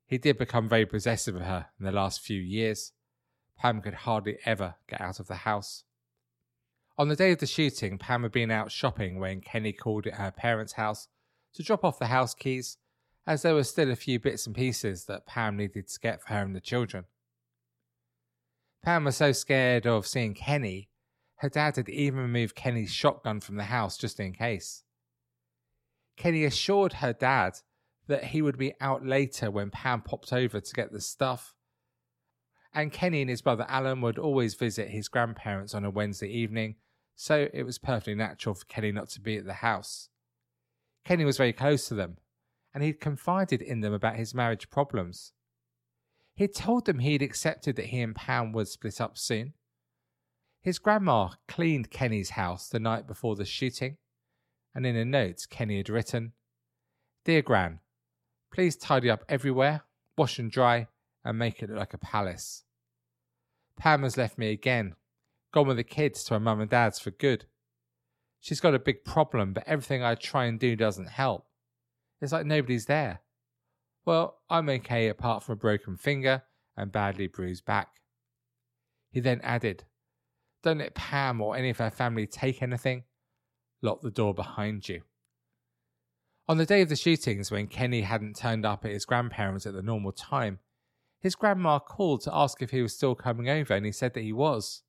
he 0.05 0.19
did 0.19 0.37
become 0.37 0.69
very 0.69 0.85
possessive 0.85 1.37
of 1.37 1.41
her 1.43 1.69
in 1.81 1.87
the 1.87 1.93
last 1.93 2.21
few 2.21 2.39
years. 2.39 2.93
Pam 3.57 3.81
could 3.81 3.95
hardly 3.95 4.37
ever 4.45 4.75
get 4.87 5.01
out 5.01 5.21
of 5.21 5.27
the 5.27 5.37
house. 5.37 5.85
On 6.99 7.09
the 7.09 7.17
day 7.17 7.33
of 7.33 7.39
the 7.39 7.47
shooting, 7.47 7.97
Pam 7.97 8.25
had 8.25 8.33
been 8.33 8.51
out 8.51 8.71
shopping 8.71 9.19
when 9.19 9.41
Kenny 9.41 9.73
called 9.73 10.07
at 10.07 10.17
her 10.17 10.31
parents' 10.31 10.75
house 10.75 11.09
to 11.55 11.63
drop 11.63 11.83
off 11.83 11.99
the 11.99 12.09
house 12.09 12.35
keys, 12.35 12.77
as 13.27 13.43
there 13.43 13.55
were 13.55 13.65
still 13.65 13.91
a 13.91 13.97
few 13.97 14.19
bits 14.21 14.47
and 14.47 14.55
pieces 14.55 15.07
that 15.07 15.27
Pam 15.27 15.57
needed 15.57 15.89
to 15.89 16.01
get 16.01 16.23
for 16.23 16.29
her 16.29 16.43
and 16.43 16.55
the 16.55 16.61
children. 16.61 17.05
Pam 18.83 19.05
was 19.05 19.17
so 19.17 19.33
scared 19.33 19.87
of 19.87 20.07
seeing 20.07 20.35
Kenny 20.35 20.89
her 21.45 21.49
dad 21.51 21.77
had 21.77 21.91
even 21.91 22.21
removed 22.21 22.55
Kenny's 22.55 22.91
shotgun 22.91 23.39
from 23.39 23.57
the 23.57 23.65
house 23.65 23.99
just 23.99 24.21
in 24.21 24.33
case. 24.33 24.83
Kenny 26.17 26.45
assured 26.45 26.95
her 26.95 27.13
dad 27.13 27.59
that 28.07 28.25
he 28.25 28.41
would 28.41 28.57
be 28.57 28.75
out 28.81 29.05
later 29.05 29.51
when 29.51 29.71
Pam 29.71 30.01
popped 30.01 30.33
over 30.33 30.59
to 30.59 30.75
get 30.75 30.91
the 30.91 31.03
stuff. 31.03 31.55
And 32.73 32.91
Kenny 32.91 33.21
and 33.21 33.31
his 33.31 33.43
brother 33.43 33.67
Alan 33.69 34.01
would 34.01 34.19
always 34.19 34.55
visit 34.55 34.89
his 34.89 35.09
grandparents 35.09 35.75
on 35.75 35.85
a 35.85 35.91
Wednesday 35.91 36.29
evening, 36.29 36.77
so 37.15 37.49
it 37.53 37.65
was 37.65 37.79
perfectly 37.79 38.15
natural 38.15 38.55
for 38.55 38.65
Kenny 38.65 38.91
not 38.91 39.11
to 39.11 39.21
be 39.21 39.37
at 39.37 39.45
the 39.45 39.55
house. 39.55 40.09
Kenny 41.05 41.27
was 41.27 41.37
very 41.37 41.53
close 41.53 41.89
to 41.89 41.95
them, 41.95 42.17
and 42.75 42.83
he'd 42.83 43.01
confided 43.01 43.63
in 43.63 43.81
them 43.81 43.93
about 43.93 44.17
his 44.17 44.35
marriage 44.35 44.69
problems. 44.69 45.33
He'd 46.35 46.55
told 46.55 46.87
them 46.87 46.99
he'd 46.99 47.23
accepted 47.23 47.77
that 47.77 47.87
he 47.87 48.01
and 48.01 48.15
Pam 48.15 48.53
would 48.53 48.69
split 48.69 49.01
up 49.01 49.17
soon, 49.17 49.55
his 50.65 50.79
grandma 50.79 51.29
cleaned 51.47 51.91
Kenny's 51.91 52.31
house 52.31 52.71
the 52.71 52.81
night 52.81 53.07
before 53.07 53.37
the 53.37 53.45
shooting, 53.45 53.99
and 54.75 54.87
in 54.87 54.97
a 54.97 55.05
note, 55.05 55.47
Kenny 55.51 55.77
had 55.77 55.91
written 55.91 56.33
Dear 57.27 57.43
Gran, 57.43 57.81
please 58.51 58.75
tidy 58.75 59.11
up 59.11 59.27
everywhere, 59.29 59.83
wash 60.17 60.39
and 60.39 60.51
dry, 60.51 60.89
and 61.23 61.39
make 61.39 61.63
it 61.63 61.69
look 61.69 61.79
like 61.79 61.93
a 61.93 61.99
palace. 61.99 62.65
Pam 63.77 64.05
has 64.05 64.17
left 64.17 64.39
me 64.39 64.53
again. 64.53 64.95
Gone 65.53 65.69
with 65.69 65.77
the 65.77 65.85
kids 65.85 66.25
to 66.25 66.35
her 66.35 66.41
mum 66.41 66.63
and 66.63 66.71
dad's 66.71 66.99
for 66.99 67.11
good. 67.11 67.45
She's 68.41 68.61
got 68.61 68.75
a 68.75 68.79
big 68.79 69.05
problem, 69.05 69.53
but 69.53 69.65
everything 69.67 70.03
I 70.03 70.15
try 70.15 70.47
and 70.47 70.59
do 70.59 70.77
doesn't 70.77 71.09
help. 71.09 71.47
It's 72.25 72.33
like 72.33 72.47
nobody's 72.47 72.87
there. 72.87 73.21
Well, 74.07 74.39
I'm 74.49 74.71
okay 74.71 75.09
apart 75.09 75.43
from 75.43 75.53
a 75.53 75.57
broken 75.57 75.99
finger 75.99 76.43
and 76.75 76.91
badly 76.91 77.27
bruised 77.27 77.67
back. 77.67 78.01
He 79.11 79.21
then 79.21 79.43
added, 79.43 79.85
Don't 80.63 80.79
let 80.79 80.95
Pam 80.95 81.43
or 81.43 81.55
any 81.55 81.69
of 81.69 81.77
her 81.77 81.91
family 81.91 82.27
take 82.27 82.63
anything. 82.63 83.05
Lock 83.83 84.01
the 84.01 84.11
door 84.11 84.33
behind 84.33 84.89
you. 84.89 85.03
On 86.49 86.57
the 86.57 86.65
day 86.65 86.81
of 86.81 86.89
the 86.89 86.97
shootings, 86.97 87.51
when 87.51 87.67
Kenny 87.67 88.01
hadn't 88.01 88.37
turned 88.37 88.65
up 88.65 88.87
at 88.87 88.91
his 88.91 89.05
grandparents' 89.05 89.67
at 89.67 89.75
the 89.75 89.83
normal 89.83 90.13
time, 90.13 90.61
his 91.21 91.35
grandma 91.35 91.79
called 91.79 92.23
to 92.23 92.35
ask 92.35 92.63
if 92.63 92.71
he 92.71 92.81
was 92.81 92.95
still 92.95 93.15
coming 93.15 93.51
over, 93.51 93.75
and 93.75 93.85
he 93.85 93.93
said 93.93 94.15
that 94.15 94.23
he 94.23 94.33
was. 94.33 94.83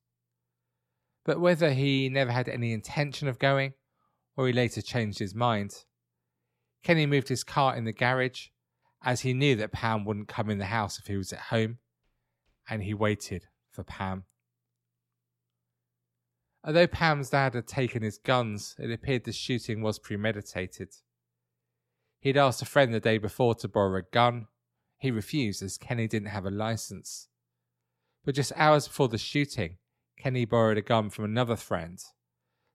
But 1.26 1.38
whether 1.38 1.74
he 1.74 2.08
never 2.08 2.32
had 2.32 2.48
any 2.48 2.72
intention 2.72 3.28
of 3.28 3.38
going, 3.38 3.74
or 4.38 4.46
he 4.46 4.54
later 4.54 4.80
changed 4.80 5.18
his 5.18 5.34
mind, 5.34 5.84
Kenny 6.86 7.04
moved 7.04 7.26
his 7.26 7.42
car 7.42 7.74
in 7.74 7.82
the 7.82 7.92
garage, 7.92 8.50
as 9.02 9.22
he 9.22 9.34
knew 9.34 9.56
that 9.56 9.72
Pam 9.72 10.04
wouldn't 10.04 10.28
come 10.28 10.48
in 10.48 10.58
the 10.58 10.66
house 10.66 11.00
if 11.00 11.08
he 11.08 11.16
was 11.16 11.32
at 11.32 11.40
home, 11.50 11.78
and 12.70 12.84
he 12.84 12.94
waited 12.94 13.46
for 13.72 13.82
Pam. 13.82 14.22
Although 16.62 16.86
Pam's 16.86 17.30
dad 17.30 17.54
had 17.54 17.66
taken 17.66 18.02
his 18.02 18.18
guns, 18.18 18.76
it 18.78 18.92
appeared 18.92 19.24
the 19.24 19.32
shooting 19.32 19.82
was 19.82 19.98
premeditated. 19.98 20.90
He'd 22.20 22.36
asked 22.36 22.62
a 22.62 22.66
friend 22.66 22.94
the 22.94 23.00
day 23.00 23.18
before 23.18 23.56
to 23.56 23.66
borrow 23.66 23.98
a 23.98 24.02
gun. 24.02 24.46
He 24.96 25.10
refused 25.10 25.64
as 25.64 25.78
Kenny 25.78 26.06
didn't 26.06 26.28
have 26.28 26.46
a 26.46 26.52
license. 26.52 27.26
But 28.24 28.36
just 28.36 28.52
hours 28.54 28.86
before 28.86 29.08
the 29.08 29.18
shooting, 29.18 29.78
Kenny 30.16 30.44
borrowed 30.44 30.78
a 30.78 30.82
gun 30.82 31.10
from 31.10 31.24
another 31.24 31.56
friend, 31.56 31.98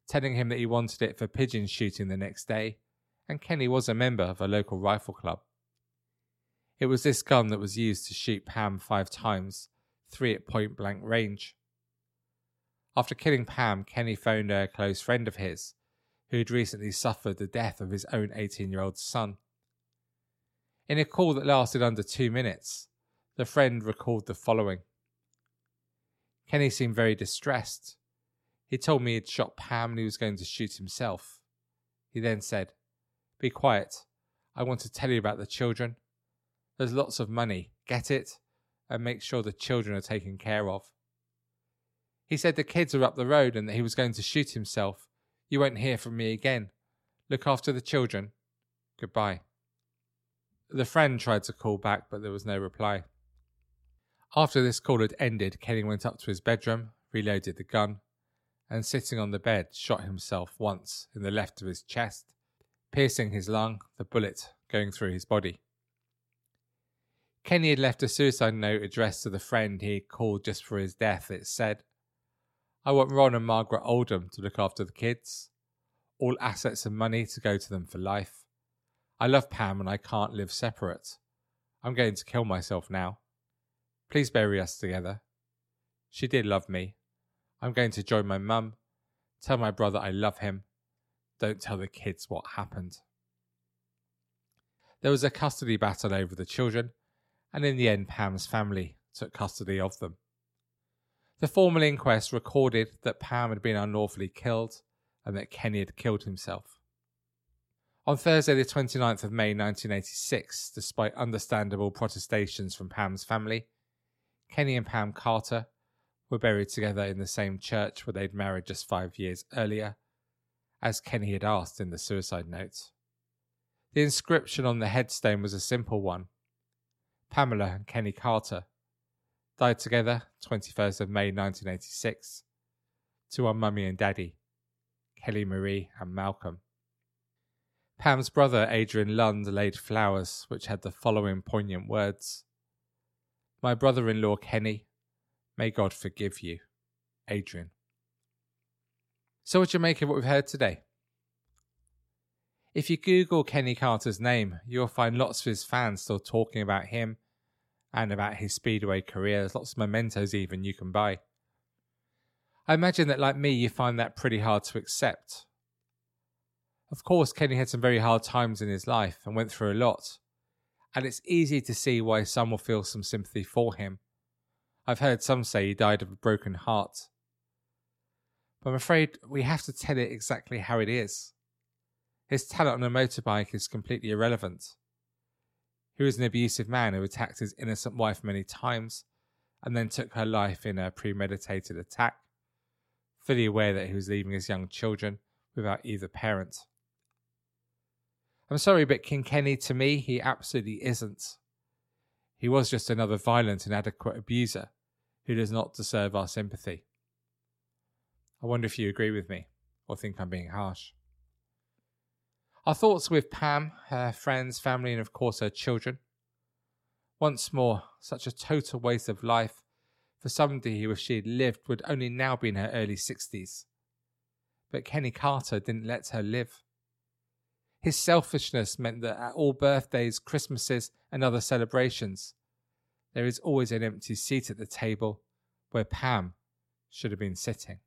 telling 0.09 0.35
him 0.35 0.49
that 0.49 0.59
he 0.59 0.65
wanted 0.65 1.01
it 1.01 1.17
for 1.17 1.29
pigeon 1.29 1.65
shooting 1.65 2.09
the 2.09 2.17
next 2.17 2.49
day, 2.49 2.79
and 3.31 3.41
Kenny 3.41 3.67
was 3.67 3.87
a 3.87 3.93
member 3.93 4.23
of 4.23 4.41
a 4.41 4.47
local 4.47 4.77
rifle 4.77 5.13
club. 5.13 5.39
It 6.79 6.87
was 6.87 7.03
this 7.03 7.23
gun 7.23 7.47
that 7.47 7.59
was 7.59 7.77
used 7.77 8.07
to 8.07 8.13
shoot 8.13 8.45
Pam 8.45 8.77
five 8.77 9.09
times, 9.09 9.69
three 10.11 10.35
at 10.35 10.47
point 10.47 10.75
blank 10.75 10.99
range. 11.01 11.55
After 12.95 13.15
killing 13.15 13.45
Pam, 13.45 13.85
Kenny 13.85 14.15
phoned 14.15 14.51
a 14.51 14.67
close 14.67 14.99
friend 14.99 15.27
of 15.27 15.37
his 15.37 15.75
who 16.29 16.39
had 16.39 16.51
recently 16.51 16.91
suffered 16.91 17.37
the 17.37 17.47
death 17.47 17.79
of 17.79 17.91
his 17.91 18.05
own 18.11 18.31
18 18.35 18.69
year 18.69 18.81
old 18.81 18.97
son. 18.97 19.37
In 20.89 20.99
a 20.99 21.05
call 21.05 21.33
that 21.33 21.45
lasted 21.45 21.81
under 21.81 22.03
two 22.03 22.31
minutes, 22.31 22.89
the 23.37 23.45
friend 23.45 23.81
recalled 23.81 24.27
the 24.27 24.35
following 24.35 24.79
Kenny 26.49 26.69
seemed 26.69 26.95
very 26.95 27.15
distressed. 27.15 27.95
He 28.67 28.77
told 28.77 29.01
me 29.01 29.13
he'd 29.13 29.29
shot 29.29 29.55
Pam 29.55 29.91
and 29.91 29.99
he 29.99 30.05
was 30.05 30.17
going 30.17 30.35
to 30.35 30.43
shoot 30.43 30.75
himself. 30.75 31.39
He 32.11 32.19
then 32.19 32.41
said, 32.41 32.73
Be 33.41 33.49
quiet. 33.49 34.05
I 34.55 34.63
want 34.63 34.79
to 34.81 34.91
tell 34.91 35.09
you 35.09 35.19
about 35.19 35.37
the 35.37 35.45
children. 35.45 35.97
There's 36.77 36.93
lots 36.93 37.19
of 37.19 37.29
money. 37.29 37.71
Get 37.85 38.09
it? 38.09 38.37
And 38.89 39.03
make 39.03 39.21
sure 39.21 39.43
the 39.43 39.51
children 39.51 39.97
are 39.97 40.01
taken 40.01 40.37
care 40.37 40.69
of. 40.69 40.83
He 42.27 42.37
said 42.37 42.55
the 42.55 42.63
kids 42.63 42.95
are 42.95 43.03
up 43.03 43.17
the 43.17 43.25
road 43.25 43.57
and 43.57 43.67
that 43.67 43.73
he 43.73 43.81
was 43.81 43.95
going 43.95 44.13
to 44.13 44.21
shoot 44.21 44.51
himself 44.51 45.09
you 45.51 45.59
won't 45.59 45.79
hear 45.79 45.97
from 45.97 46.15
me 46.15 46.31
again. 46.31 46.69
Look 47.29 47.45
after 47.45 47.73
the 47.73 47.81
children. 47.81 48.31
Goodbye. 48.97 49.41
The 50.69 50.85
friend 50.85 51.19
tried 51.19 51.43
to 51.43 51.53
call 51.53 51.77
back, 51.77 52.03
but 52.09 52.21
there 52.21 52.31
was 52.31 52.45
no 52.45 52.57
reply. 52.57 53.03
After 54.33 54.63
this 54.63 54.79
call 54.79 55.01
had 55.01 55.13
ended, 55.19 55.59
Kenny 55.59 55.83
went 55.83 56.05
up 56.05 56.19
to 56.19 56.27
his 56.27 56.39
bedroom, 56.39 56.91
reloaded 57.11 57.57
the 57.57 57.65
gun, 57.65 57.97
and 58.69 58.85
sitting 58.85 59.19
on 59.19 59.31
the 59.31 59.39
bed, 59.39 59.67
shot 59.73 60.05
himself 60.05 60.55
once 60.57 61.09
in 61.13 61.21
the 61.21 61.31
left 61.31 61.61
of 61.61 61.67
his 61.67 61.81
chest, 61.81 62.33
piercing 62.91 63.31
his 63.31 63.49
lung, 63.49 63.79
the 63.97 64.03
bullet 64.03 64.49
going 64.71 64.91
through 64.91 65.13
his 65.13 65.25
body. 65.25 65.61
Kenny 67.43 67.69
had 67.71 67.79
left 67.79 68.03
a 68.03 68.07
suicide 68.07 68.53
note 68.53 68.83
addressed 68.83 69.23
to 69.23 69.29
the 69.29 69.39
friend 69.39 69.81
he 69.81 69.95
had 69.95 70.07
called 70.07 70.45
just 70.45 70.63
for 70.63 70.77
his 70.77 70.93
death. 70.93 71.31
It 71.31 71.47
said, 71.47 71.83
I 72.85 72.91
want 72.91 73.11
Ron 73.11 73.35
and 73.35 73.45
Margaret 73.45 73.81
Oldham 73.83 74.29
to 74.33 74.41
look 74.41 74.59
after 74.59 74.83
the 74.83 74.91
kids. 74.91 75.49
All 76.19 76.37
assets 76.39 76.85
and 76.85 76.95
money 76.95 77.25
to 77.25 77.41
go 77.41 77.57
to 77.57 77.69
them 77.69 77.85
for 77.85 77.97
life. 77.97 78.45
I 79.19 79.27
love 79.27 79.49
Pam 79.49 79.79
and 79.79 79.89
I 79.89 79.97
can't 79.97 80.33
live 80.33 80.51
separate. 80.51 81.17
I'm 81.83 81.93
going 81.93 82.15
to 82.15 82.25
kill 82.25 82.45
myself 82.45 82.89
now. 82.89 83.19
Please 84.09 84.29
bury 84.29 84.59
us 84.59 84.77
together. 84.77 85.21
She 86.09 86.27
did 86.27 86.45
love 86.45 86.69
me. 86.69 86.95
I'm 87.61 87.73
going 87.73 87.91
to 87.91 88.03
join 88.03 88.27
my 88.27 88.37
mum. 88.37 88.73
Tell 89.41 89.57
my 89.57 89.71
brother 89.71 89.99
I 89.99 90.11
love 90.11 90.39
him. 90.39 90.63
Don't 91.41 91.59
tell 91.59 91.77
the 91.77 91.87
kids 91.87 92.27
what 92.29 92.45
happened. 92.55 92.99
There 95.01 95.09
was 95.09 95.23
a 95.23 95.31
custody 95.31 95.75
battle 95.75 96.13
over 96.13 96.35
the 96.35 96.45
children, 96.45 96.91
and 97.51 97.65
in 97.65 97.77
the 97.77 97.89
end, 97.89 98.07
Pam's 98.07 98.45
family 98.45 98.97
took 99.15 99.33
custody 99.33 99.79
of 99.79 99.97
them. 99.97 100.17
The 101.39 101.47
formal 101.47 101.81
inquest 101.81 102.31
recorded 102.31 102.89
that 103.01 103.19
Pam 103.19 103.49
had 103.49 103.63
been 103.63 103.75
unlawfully 103.75 104.27
killed 104.27 104.83
and 105.25 105.35
that 105.35 105.49
Kenny 105.49 105.79
had 105.79 105.95
killed 105.95 106.23
himself. 106.23 106.79
On 108.05 108.17
Thursday, 108.17 108.53
the 108.53 108.63
29th 108.63 109.23
of 109.23 109.31
May 109.31 109.55
1986, 109.55 110.71
despite 110.75 111.15
understandable 111.15 111.89
protestations 111.89 112.75
from 112.75 112.89
Pam's 112.89 113.23
family, 113.23 113.65
Kenny 114.51 114.75
and 114.75 114.85
Pam 114.85 115.11
Carter 115.11 115.65
were 116.29 116.37
buried 116.37 116.69
together 116.69 117.05
in 117.05 117.17
the 117.17 117.25
same 117.25 117.57
church 117.57 118.05
where 118.05 118.13
they'd 118.13 118.35
married 118.35 118.67
just 118.67 118.87
five 118.87 119.17
years 119.17 119.45
earlier, 119.55 119.97
as 120.81 120.99
Kenny 120.99 121.33
had 121.33 121.43
asked 121.43 121.79
in 121.79 121.89
the 121.89 121.97
suicide 121.97 122.47
note. 122.47 122.91
The 123.93 124.03
inscription 124.03 124.65
on 124.65 124.79
the 124.79 124.87
headstone 124.87 125.41
was 125.41 125.53
a 125.53 125.59
simple 125.59 126.01
one 126.01 126.25
Pamela 127.29 127.71
and 127.75 127.87
Kenny 127.87 128.11
Carter, 128.11 128.65
died 129.57 129.79
together 129.79 130.23
21st 130.45 131.01
of 131.01 131.09
May 131.09 131.27
1986 131.27 132.43
to 133.31 133.47
our 133.47 133.53
mummy 133.53 133.85
and 133.85 133.97
daddy, 133.97 134.35
Kelly 135.23 135.45
Marie 135.45 135.89
and 135.99 136.13
Malcolm. 136.13 136.59
Pam's 137.97 138.29
brother 138.29 138.67
Adrian 138.69 139.15
Lund 139.15 139.45
laid 139.45 139.75
flowers 139.77 140.45
which 140.49 140.65
had 140.65 140.81
the 140.81 140.91
following 140.91 141.41
poignant 141.41 141.87
words 141.87 142.43
My 143.61 143.75
brother 143.75 144.09
in 144.09 144.21
law 144.21 144.35
Kenny, 144.35 144.87
may 145.57 145.69
God 145.69 145.93
forgive 145.93 146.41
you, 146.41 146.59
Adrian. 147.27 147.69
So, 149.43 149.59
what 149.59 149.69
do 149.69 149.75
you 149.77 149.81
make 149.81 150.01
of 150.01 150.09
what 150.09 150.15
we've 150.15 150.23
heard 150.23 150.47
today? 150.47 150.83
If 152.73 152.89
you 152.89 152.97
Google 152.97 153.43
Kenny 153.43 153.75
Carter's 153.75 154.19
name, 154.19 154.59
you'll 154.65 154.87
find 154.87 155.17
lots 155.17 155.41
of 155.41 155.45
his 155.45 155.63
fans 155.63 156.01
still 156.01 156.19
talking 156.19 156.61
about 156.61 156.85
him 156.85 157.17
and 157.93 158.13
about 158.13 158.35
his 158.35 158.55
Speedway 158.55 159.01
career. 159.01 159.39
There's 159.39 159.55
lots 159.55 159.73
of 159.73 159.77
mementos 159.77 160.33
even 160.33 160.63
you 160.63 160.73
can 160.73 160.91
buy. 160.91 161.19
I 162.67 162.75
imagine 162.75 163.07
that, 163.09 163.19
like 163.19 163.35
me, 163.35 163.51
you 163.51 163.67
find 163.67 163.99
that 163.99 164.15
pretty 164.15 164.39
hard 164.39 164.63
to 164.65 164.77
accept. 164.77 165.45
Of 166.91 167.03
course, 167.03 167.33
Kenny 167.33 167.55
had 167.55 167.69
some 167.69 167.81
very 167.81 167.99
hard 167.99 168.23
times 168.23 168.61
in 168.61 168.69
his 168.69 168.87
life 168.87 169.19
and 169.25 169.35
went 169.35 169.51
through 169.51 169.73
a 169.73 169.73
lot, 169.73 170.19
and 170.95 171.05
it's 171.05 171.21
easy 171.25 171.59
to 171.61 171.73
see 171.73 171.99
why 171.99 172.23
some 172.23 172.51
will 172.51 172.57
feel 172.57 172.83
some 172.83 173.03
sympathy 173.03 173.43
for 173.43 173.75
him. 173.75 173.99
I've 174.87 174.99
heard 174.99 175.23
some 175.23 175.43
say 175.43 175.67
he 175.67 175.73
died 175.73 176.01
of 176.01 176.11
a 176.11 176.15
broken 176.15 176.53
heart. 176.53 177.07
But 178.61 178.71
I'm 178.71 178.75
afraid 178.75 179.17
we 179.27 179.41
have 179.41 179.63
to 179.63 179.73
tell 179.73 179.97
it 179.97 180.11
exactly 180.11 180.59
how 180.59 180.79
it 180.79 180.89
is. 180.89 181.33
His 182.27 182.45
talent 182.45 182.75
on 182.75 182.83
a 182.83 182.89
motorbike 182.89 183.53
is 183.53 183.67
completely 183.67 184.11
irrelevant. 184.11 184.75
He 185.97 186.03
was 186.03 186.17
an 186.17 186.23
abusive 186.23 186.69
man 186.69 186.93
who 186.93 187.03
attacked 187.03 187.39
his 187.39 187.55
innocent 187.57 187.95
wife 187.95 188.23
many 188.23 188.43
times 188.43 189.03
and 189.63 189.75
then 189.75 189.89
took 189.89 190.13
her 190.13 190.25
life 190.25 190.65
in 190.65 190.79
a 190.79 190.91
premeditated 190.91 191.77
attack, 191.77 192.15
fully 193.19 193.45
aware 193.45 193.73
that 193.73 193.87
he 193.87 193.93
was 193.93 194.09
leaving 194.09 194.31
his 194.31 194.49
young 194.49 194.67
children 194.67 195.19
without 195.55 195.81
either 195.83 196.07
parent. 196.07 196.57
I'm 198.49 198.57
sorry, 198.57 198.85
but 198.85 199.03
King 199.03 199.23
Kenny, 199.23 199.55
to 199.57 199.73
me, 199.73 199.97
he 199.97 200.21
absolutely 200.21 200.83
isn't. 200.83 201.37
He 202.37 202.49
was 202.49 202.69
just 202.69 202.89
another 202.89 203.17
violent, 203.17 203.67
inadequate 203.67 204.17
abuser 204.17 204.69
who 205.25 205.35
does 205.35 205.51
not 205.51 205.73
deserve 205.73 206.15
our 206.15 206.27
sympathy. 206.27 206.85
I 208.43 208.47
wonder 208.47 208.65
if 208.65 208.79
you 208.79 208.89
agree 208.89 209.11
with 209.11 209.29
me 209.29 209.47
or 209.87 209.95
think 209.95 210.19
I'm 210.19 210.29
being 210.29 210.49
harsh. 210.49 210.91
Our 212.65 212.75
thoughts 212.75 213.09
with 213.09 213.31
Pam, 213.31 213.71
her 213.87 214.11
friends, 214.11 214.59
family, 214.59 214.91
and 214.91 215.01
of 215.01 215.13
course 215.13 215.39
her 215.39 215.49
children. 215.49 215.97
Once 217.19 217.53
more, 217.53 217.83
such 217.99 218.25
a 218.25 218.35
total 218.35 218.79
waste 218.79 219.09
of 219.09 219.23
life 219.23 219.63
for 220.19 220.29
somebody 220.29 220.81
who, 220.81 220.91
if 220.91 220.99
she 220.99 221.15
had 221.15 221.27
lived, 221.27 221.67
would 221.67 221.81
only 221.87 222.09
now 222.09 222.35
be 222.35 222.49
in 222.49 222.55
her 222.55 222.69
early 222.73 222.95
60s. 222.95 223.65
But 224.71 224.85
Kenny 224.85 225.11
Carter 225.11 225.59
didn't 225.59 225.85
let 225.85 226.09
her 226.09 226.23
live. 226.23 226.61
His 227.81 227.95
selfishness 227.95 228.77
meant 228.77 229.01
that 229.01 229.19
at 229.19 229.33
all 229.33 229.53
birthdays, 229.53 230.19
Christmases, 230.19 230.91
and 231.11 231.23
other 231.23 231.41
celebrations, 231.41 232.35
there 233.13 233.25
is 233.25 233.39
always 233.39 233.71
an 233.71 233.83
empty 233.83 234.15
seat 234.15 234.49
at 234.49 234.57
the 234.57 234.67
table 234.67 235.21
where 235.71 235.83
Pam 235.83 236.33
should 236.89 237.11
have 237.11 237.19
been 237.19 237.35
sitting. 237.35 237.79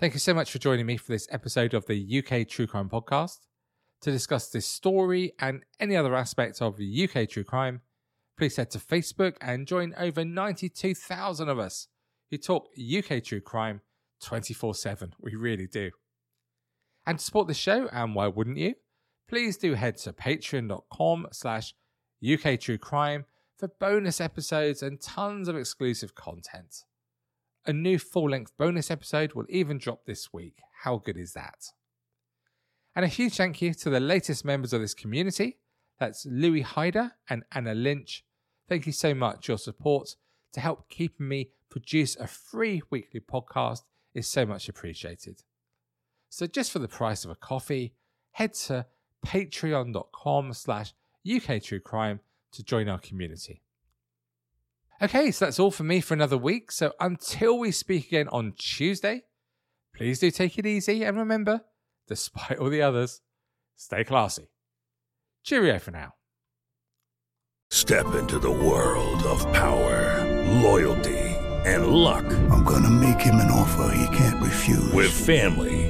Thank 0.00 0.14
you 0.14 0.18
so 0.18 0.32
much 0.32 0.50
for 0.50 0.58
joining 0.58 0.86
me 0.86 0.96
for 0.96 1.12
this 1.12 1.28
episode 1.30 1.74
of 1.74 1.84
the 1.84 2.24
UK 2.24 2.48
True 2.48 2.66
Crime 2.66 2.88
Podcast. 2.88 3.40
To 4.00 4.10
discuss 4.10 4.48
this 4.48 4.64
story 4.64 5.34
and 5.38 5.62
any 5.78 5.94
other 5.94 6.16
aspects 6.16 6.62
of 6.62 6.80
UK 6.80 7.28
True 7.28 7.44
Crime, 7.44 7.82
please 8.38 8.56
head 8.56 8.70
to 8.70 8.78
Facebook 8.78 9.34
and 9.42 9.66
join 9.66 9.92
over 9.98 10.24
92,000 10.24 11.50
of 11.50 11.58
us 11.58 11.88
who 12.30 12.38
talk 12.38 12.68
UK 12.78 13.22
True 13.22 13.42
Crime 13.42 13.82
24 14.22 14.74
7. 14.74 15.12
We 15.20 15.34
really 15.34 15.66
do. 15.66 15.90
And 17.06 17.18
to 17.18 17.24
support 17.24 17.46
the 17.46 17.52
show, 17.52 17.86
and 17.92 18.14
why 18.14 18.28
wouldn't 18.28 18.56
you? 18.56 18.76
Please 19.28 19.58
do 19.58 19.74
head 19.74 19.98
to 19.98 20.14
patreon.com 20.14 21.26
slash 21.32 21.74
UK 22.24 22.58
True 22.58 22.78
Crime 22.78 23.26
for 23.58 23.68
bonus 23.68 24.18
episodes 24.18 24.82
and 24.82 24.98
tons 24.98 25.46
of 25.46 25.56
exclusive 25.56 26.14
content. 26.14 26.84
A 27.66 27.72
new 27.72 27.98
full 27.98 28.30
length 28.30 28.52
bonus 28.58 28.90
episode 28.90 29.34
will 29.34 29.46
even 29.48 29.78
drop 29.78 30.06
this 30.06 30.32
week. 30.32 30.60
How 30.82 30.96
good 30.96 31.16
is 31.16 31.34
that? 31.34 31.72
And 32.96 33.04
a 33.04 33.08
huge 33.08 33.36
thank 33.36 33.60
you 33.60 33.74
to 33.74 33.90
the 33.90 34.00
latest 34.00 34.44
members 34.44 34.72
of 34.72 34.80
this 34.80 34.94
community. 34.94 35.58
That's 35.98 36.26
Louis 36.26 36.62
Hyder 36.62 37.12
and 37.28 37.44
Anna 37.52 37.74
Lynch. 37.74 38.24
Thank 38.68 38.86
you 38.86 38.92
so 38.92 39.14
much. 39.14 39.48
Your 39.48 39.58
support 39.58 40.16
to 40.52 40.60
help 40.60 40.88
keep 40.88 41.20
me 41.20 41.50
produce 41.68 42.16
a 42.16 42.26
free 42.26 42.82
weekly 42.90 43.20
podcast 43.20 43.82
is 44.14 44.26
so 44.26 44.46
much 44.46 44.68
appreciated. 44.68 45.42
So 46.30 46.46
just 46.46 46.70
for 46.70 46.78
the 46.78 46.88
price 46.88 47.24
of 47.24 47.30
a 47.30 47.34
coffee, 47.34 47.94
head 48.32 48.54
to 48.54 48.86
patreon.com 49.26 50.52
slash 50.54 50.94
UK 51.30 51.62
True 51.62 51.80
Crime 51.80 52.20
to 52.52 52.62
join 52.62 52.88
our 52.88 52.98
community. 52.98 53.62
Okay, 55.02 55.30
so 55.30 55.46
that's 55.46 55.58
all 55.58 55.70
for 55.70 55.82
me 55.82 56.00
for 56.00 56.12
another 56.12 56.36
week. 56.36 56.70
So 56.70 56.92
until 57.00 57.58
we 57.58 57.70
speak 57.70 58.08
again 58.08 58.28
on 58.28 58.52
Tuesday, 58.58 59.22
please 59.96 60.18
do 60.18 60.30
take 60.30 60.58
it 60.58 60.66
easy 60.66 61.04
and 61.04 61.16
remember, 61.16 61.62
despite 62.06 62.58
all 62.58 62.68
the 62.68 62.82
others, 62.82 63.22
stay 63.76 64.04
classy. 64.04 64.50
Cheerio 65.42 65.78
for 65.78 65.90
now. 65.90 66.14
Step 67.70 68.14
into 68.14 68.38
the 68.38 68.50
world 68.50 69.22
of 69.22 69.40
power, 69.54 70.26
loyalty, 70.60 71.18
and 71.64 71.86
luck. 71.86 72.24
I'm 72.50 72.64
gonna 72.64 72.90
make 72.90 73.20
him 73.20 73.36
an 73.36 73.50
offer 73.50 73.94
he 73.94 74.16
can't 74.16 74.42
refuse. 74.42 74.92
With 74.92 75.10
family, 75.10 75.89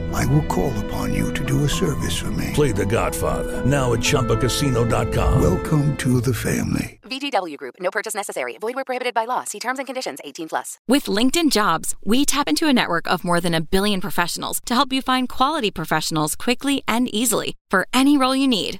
I 0.13 0.25
will 0.25 0.43
call 0.43 0.71
upon 0.85 1.13
you 1.13 1.33
to 1.33 1.45
do 1.45 1.63
a 1.63 1.69
service 1.69 2.17
for 2.17 2.31
me. 2.31 2.51
Play 2.53 2.71
The 2.71 2.85
Godfather 2.85 3.65
now 3.65 3.93
at 3.93 3.99
ChumbaCasino.com. 3.99 5.41
Welcome 5.41 5.97
to 5.97 6.21
the 6.21 6.33
family. 6.33 6.99
VGW 7.03 7.57
Group. 7.57 7.75
No 7.79 7.91
purchase 7.91 8.15
necessary. 8.15 8.57
Void 8.57 8.75
where 8.75 8.85
prohibited 8.85 9.13
by 9.13 9.25
law. 9.25 9.43
See 9.43 9.59
terms 9.59 9.79
and 9.79 9.85
conditions. 9.85 10.19
18 10.23 10.49
plus. 10.49 10.79
With 10.87 11.05
LinkedIn 11.05 11.51
Jobs, 11.51 11.95
we 12.05 12.25
tap 12.25 12.47
into 12.47 12.67
a 12.67 12.73
network 12.73 13.07
of 13.07 13.23
more 13.23 13.41
than 13.41 13.53
a 13.53 13.61
billion 13.61 14.01
professionals 14.01 14.61
to 14.65 14.75
help 14.75 14.93
you 14.93 15.01
find 15.01 15.27
quality 15.27 15.71
professionals 15.71 16.35
quickly 16.35 16.83
and 16.87 17.13
easily 17.13 17.55
for 17.69 17.87
any 17.93 18.17
role 18.17 18.35
you 18.35 18.47
need. 18.47 18.79